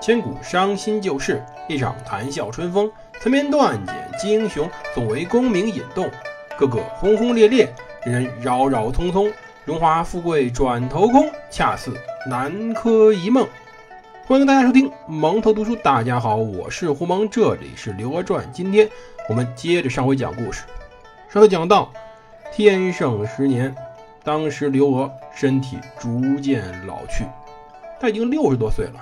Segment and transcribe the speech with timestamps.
[0.00, 2.90] 千古伤心旧事，一场谈笑春风。
[3.20, 6.10] 残篇断简记英雄，总为功名引动。
[6.58, 7.70] 个个轰轰烈烈，
[8.02, 9.30] 人人扰扰匆匆。
[9.66, 11.92] 荣华富贵转头空，恰似
[12.26, 13.46] 南柯一梦。
[14.26, 15.76] 欢迎大家收听蒙头读书。
[15.76, 18.42] 大家好，我是胡蒙，这里是《刘娥传》。
[18.50, 18.88] 今天
[19.28, 20.64] 我们接着上回讲故事。
[21.28, 21.92] 上回讲到
[22.50, 23.74] 天圣十年，
[24.24, 27.26] 当时刘娥身体逐渐老去，
[28.00, 28.92] 她已经六十多岁了。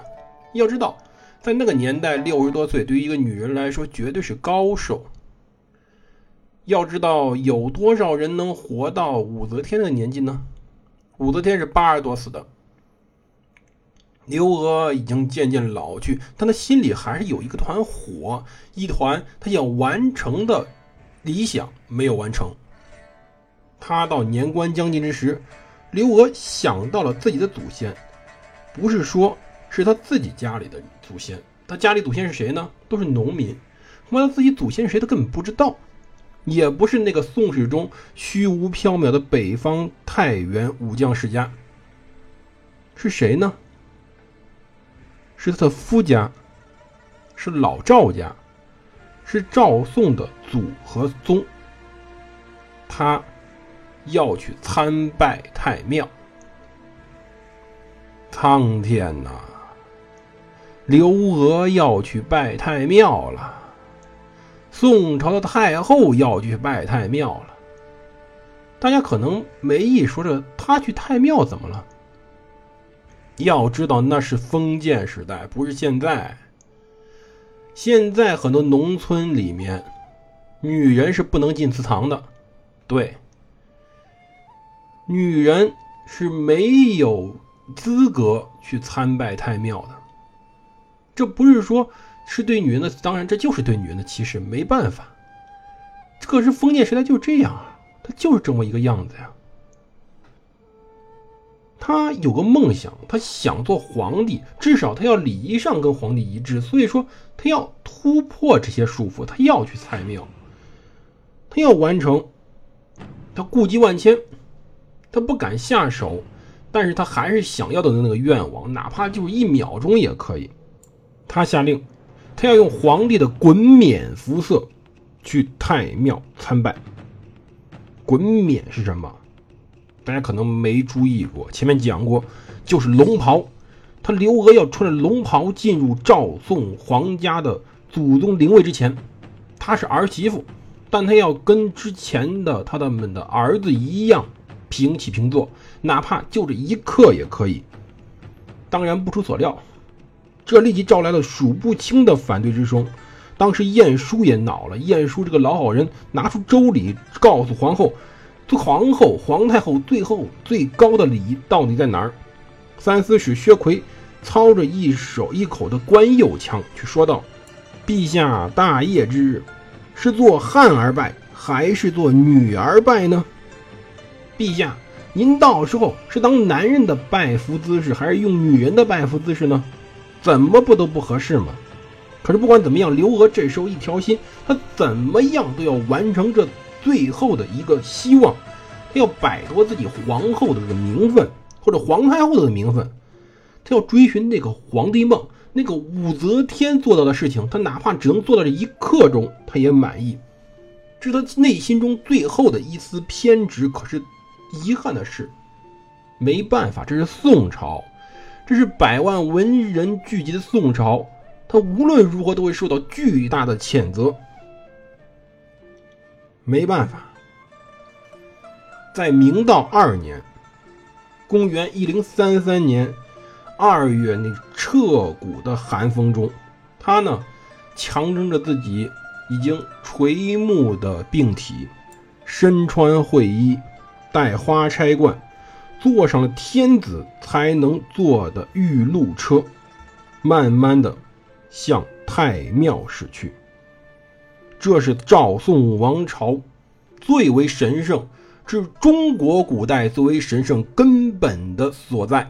[0.58, 0.98] 要知道，
[1.40, 5.06] 在那个年代，六十多岁对于一个女人来说绝对是高寿。
[6.64, 10.42] 要知道，有多少人能活到武则天的年纪呢？
[11.16, 12.44] 武则天是八十多死的。
[14.26, 20.66] 刘娥已经渐渐老去，但她心里还是有一个团火，一团她想完成的
[21.22, 22.50] 理想没有完成。
[23.80, 25.40] 她到年关将近之时，
[25.92, 27.96] 刘娥想到了自己的祖先，
[28.74, 29.38] 不是说。
[29.70, 32.70] 是他自己家里的祖先，他家里祖先是谁呢？
[32.88, 33.56] 都是农民，
[34.08, 35.76] 恐怕他自己祖先是谁，他根本不知道，
[36.44, 41.52] 也不是那个宋史中虚无缥缈的北方太原武将世家，
[42.96, 43.52] 是谁呢？
[45.36, 46.32] 是他的夫家，
[47.36, 48.34] 是老赵家，
[49.24, 51.44] 是赵宋的祖和宗，
[52.88, 53.22] 他
[54.06, 56.08] 要去参拜太庙，
[58.30, 59.30] 苍天呐！
[60.88, 63.54] 刘娥要去拜太庙了，
[64.70, 67.54] 宋朝的太后要去拜太庙了。
[68.80, 71.84] 大家可能没意说这他去太庙怎么了？
[73.36, 76.38] 要知道那是封建时代，不是现在。
[77.74, 79.84] 现在很多农村里面，
[80.62, 82.24] 女人是不能进祠堂的，
[82.86, 83.14] 对，
[85.06, 85.70] 女人
[86.06, 87.36] 是没有
[87.76, 89.97] 资格去参拜太庙的。
[91.18, 91.90] 这不是说，
[92.28, 95.08] 是对女人的，当然这就是对女人的歧视，没办法。
[96.20, 99.28] 可是封建时代就这样啊，他就是这么一个样子呀。
[101.80, 107.04] 他有个梦想，他想做皇帝，至少他要礼仪上跟皇帝一致，所以说
[107.36, 110.28] 他要突破这些束缚，他要去参庙，
[111.50, 112.24] 他要完成，
[113.34, 114.16] 他顾及万千，
[115.10, 116.22] 他不敢下手，
[116.70, 120.48] 但是他还是想要的那个愿望，哪怕就是一秒钟也可以。
[121.28, 121.84] 他下令，
[122.34, 124.66] 他要用皇帝的衮冕服色
[125.22, 126.74] 去太庙参拜。
[128.06, 129.14] 衮冕是什么？
[130.02, 132.24] 大家可能没注意过，前面讲过，
[132.64, 133.46] 就是龙袍。
[134.02, 137.60] 他刘娥要穿着龙袍进入赵宋皇家的
[137.90, 138.96] 祖宗灵位之前，
[139.58, 140.42] 她是儿媳妇，
[140.88, 144.24] 但她要跟之前的他的们的儿子一样
[144.70, 145.50] 平起平坐，
[145.82, 147.62] 哪怕就这一刻也可以。
[148.70, 149.58] 当然不出所料。
[150.48, 152.86] 这立即招来了数不清的反对之声。
[153.36, 154.78] 当时晏殊也恼了。
[154.78, 157.92] 晏殊这个老好人，拿出周礼告诉皇后，
[158.50, 162.10] 皇后、皇太后最后最高的礼仪到底在哪儿？
[162.78, 163.82] 三司使薛奎
[164.22, 167.22] 操着一手一口的官右腔去说道
[167.86, 169.42] ：“陛下大业之日，
[169.94, 173.22] 是做汉儿拜，还是做女儿拜呢？
[174.38, 174.74] 陛下，
[175.12, 179.62] 您到时候是当男人的拜服姿势，还是用女人的拜服姿势呢？”
[180.20, 181.46] 怎么不都不合适吗？
[182.22, 186.46] 可是不管怎么样，刘娥这时候一条心，她怎么样都要完成这
[186.82, 188.34] 最后的一个希望，
[188.92, 191.26] 她要摆脱自己皇后的这个名分，
[191.60, 192.90] 或者皇太后的名分，
[193.64, 200.18] 她要追寻那个皇帝梦，那个武则天做到的事情，她哪怕只能做到这一刻钟，她也满意。
[201.00, 203.68] 这是她内心中最后的一丝偏执。
[203.68, 204.02] 可是
[204.66, 205.30] 遗憾的是，
[206.18, 207.82] 没办法，这是宋朝。
[208.48, 211.04] 这是百万文人聚集的宋朝，
[211.46, 214.16] 他无论如何都会受到巨大的谴责。
[216.44, 217.10] 没办法，
[218.94, 220.22] 在明道二年
[221.28, 222.90] （公元一零三三年）
[223.58, 226.30] 二月那彻骨的寒风中，
[226.80, 227.22] 他呢
[227.76, 228.90] 强撑着自己
[229.28, 231.68] 已经垂暮的病体，
[232.24, 233.58] 身穿会衣，
[234.10, 235.20] 戴花钗冠。
[235.80, 239.42] 坐上了天子才能坐的玉鹿车，
[240.22, 240.96] 慢慢的
[241.50, 243.32] 向太庙驶去。
[244.58, 246.40] 这是赵宋王朝
[247.00, 248.08] 最为神圣，
[248.44, 252.28] 是中国古代最为神圣根本的所在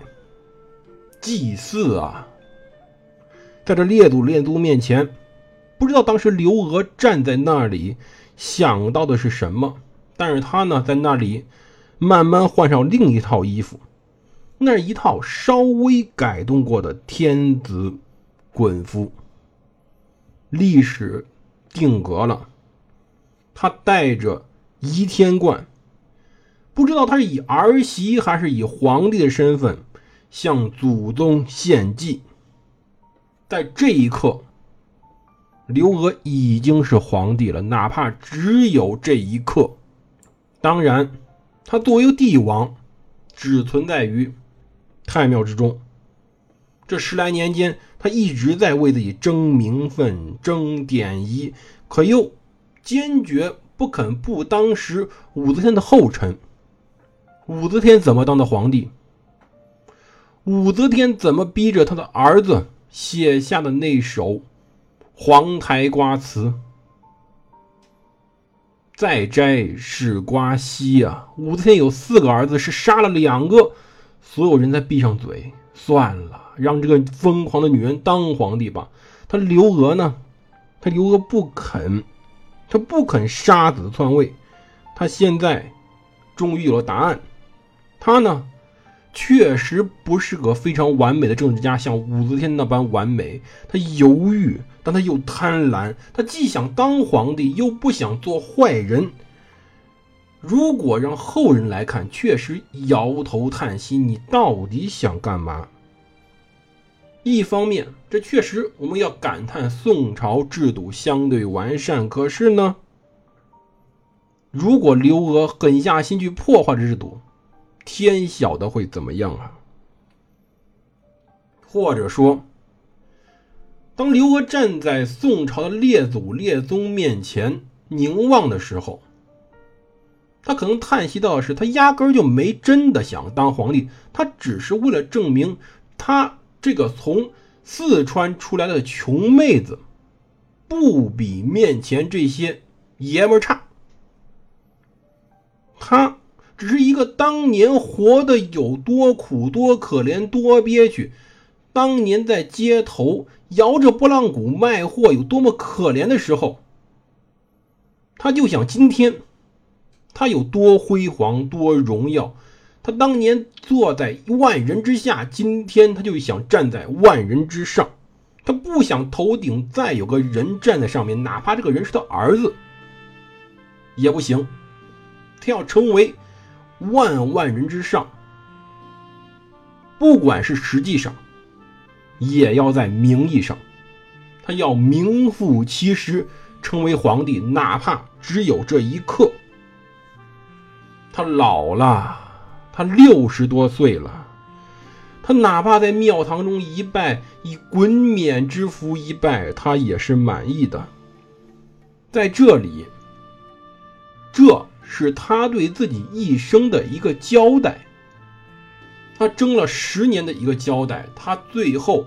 [1.20, 2.28] ——祭祀啊！
[3.64, 5.08] 在这列祖列宗面前，
[5.78, 7.96] 不知道当时刘娥站在那里
[8.36, 9.76] 想到的是什么，
[10.18, 11.46] 但是他呢，在那里。
[11.98, 13.80] 慢慢换上另一套衣服，
[14.58, 17.94] 那是一套稍微改动过的天子
[18.52, 19.12] 滚夫。
[20.50, 21.26] 历史
[21.72, 22.48] 定格了，
[23.54, 24.46] 他带着
[24.80, 25.66] 仪天冠，
[26.72, 29.78] 不知道他是以儿媳还是以皇帝的身份
[30.30, 32.22] 向祖宗献祭。
[33.48, 34.40] 在这一刻，
[35.66, 39.70] 刘娥已经是皇帝了，哪怕只有这一刻。
[40.60, 41.10] 当然，
[41.70, 42.76] 他作为帝王，
[43.36, 44.32] 只存在于
[45.04, 45.78] 太庙之中。
[46.86, 51.52] 这十来年间，他一直在为自己争名分、争典仪，
[51.86, 52.32] 可又
[52.82, 56.38] 坚决不肯步当时武则天的后尘。
[57.44, 58.88] 武则天怎么当的皇帝？
[60.44, 62.68] 武则天怎么逼着他的儿子？
[62.88, 64.26] 写下的那首
[65.14, 66.46] 《黄台瓜词》，
[68.98, 71.28] 再摘是瓜稀啊！
[71.36, 73.70] 武则天有四个儿子，是杀了两个，
[74.20, 78.88] 所有人在闭上嘴，算了，让这个疯狂的女人当皇帝吧。
[79.28, 80.16] 她刘娥呢？
[80.80, 82.02] 他刘娥不肯，
[82.68, 84.34] 她不肯杀子篡位。
[84.96, 85.70] 她现在
[86.34, 87.20] 终于有了答案，
[88.00, 88.44] 她呢？
[89.20, 93.42] 确实不是个非常完美的政治家，像武则天那般完美。
[93.68, 95.92] 他犹豫，但他又贪婪。
[96.12, 99.10] 他既想当皇帝，又不想做坏人。
[100.40, 103.98] 如果让后人来看，确实摇头叹息。
[103.98, 105.66] 你到底想干嘛？
[107.24, 112.08] 一方面，这确实我们要感叹宋朝制度相对完善。
[112.08, 112.76] 可是呢，
[114.52, 117.18] 如果刘娥狠下心去破坏制度，
[117.90, 119.58] 天晓得会怎么样啊？
[121.66, 122.44] 或者说，
[123.96, 129.00] 当刘娥站在宋朝的列祖列宗面前凝望的时候，
[130.42, 135.56] 他可能叹息到的是，他压根就没真的想当皇帝，他只是为了证明
[135.96, 137.30] 他这个从
[137.64, 139.78] 四川出来的穷妹子
[140.68, 142.60] 不比面前这些
[142.98, 143.62] 爷们差。
[145.80, 146.17] 他。
[146.58, 151.12] 只是一个当年活得有多苦、多可怜、多憋屈，
[151.72, 156.58] 当年在街头摇着拨浪鼓卖货有多么可怜的时候，
[158.16, 159.14] 他就想今天
[160.12, 162.34] 他有多辉煌、多荣耀。
[162.82, 167.88] 他当年坐在万人之下，今天他就想站在万人之上。
[168.44, 172.52] 他不想头顶再有个人站在上面，哪怕这个人是他儿子
[173.94, 174.48] 也不行。
[175.40, 176.14] 他要成为。
[176.78, 178.08] 万万人之上，
[179.98, 181.14] 不管是实际上，
[182.18, 183.58] 也要在名义上，
[184.44, 186.28] 他要名副其实
[186.62, 189.30] 成为皇帝，哪怕只有这一刻。
[191.12, 192.16] 他老了，
[192.72, 194.26] 他六十多岁了，
[195.22, 200.86] 他哪怕在庙堂中一拜，以滚冕之福一拜，他也是满意的。
[202.12, 202.86] 在这里，
[204.32, 204.64] 这。
[204.90, 207.84] 是他对自己一生的一个交代，
[209.18, 212.06] 他争了十年的一个交代，他最后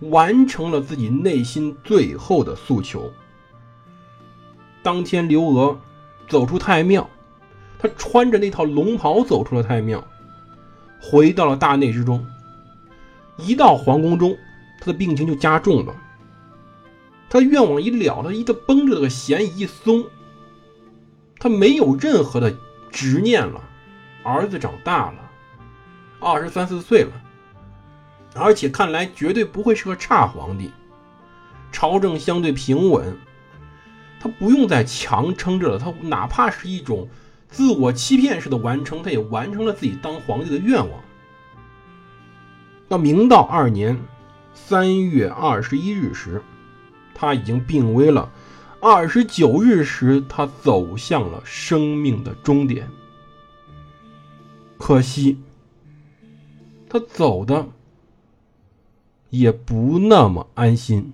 [0.00, 3.12] 完成了自己内心最后的诉求。
[4.82, 5.78] 当天，刘娥
[6.28, 7.08] 走出太庙，
[7.78, 10.04] 她穿着那套龙袍走出了太庙，
[11.00, 12.26] 回到了大内之中。
[13.36, 14.36] 一到皇宫中，
[14.80, 15.94] 她的病情就加重了。
[17.30, 20.04] 她愿望一了，她一个绷着的弦一松。
[21.38, 22.56] 他没有任何的
[22.90, 23.60] 执念了，
[24.22, 25.30] 儿子长大了，
[26.18, 27.12] 二十三四岁了，
[28.34, 30.70] 而且看来绝对不会是个差皇帝，
[31.70, 33.16] 朝政相对平稳，
[34.18, 37.08] 他不用再强撑着了，他哪怕是一种
[37.48, 41.00] 自我欺骗式的完成，他也完成了自己当皇帝的愿望。
[42.88, 44.00] 到明道二年
[44.54, 46.42] 三月二十一日时，
[47.14, 48.30] 他已经病危了。
[48.80, 52.88] 二十九日时，他走向了生命的终点。
[54.78, 55.38] 可惜，
[56.88, 57.66] 他走的
[59.30, 61.12] 也不那么安心。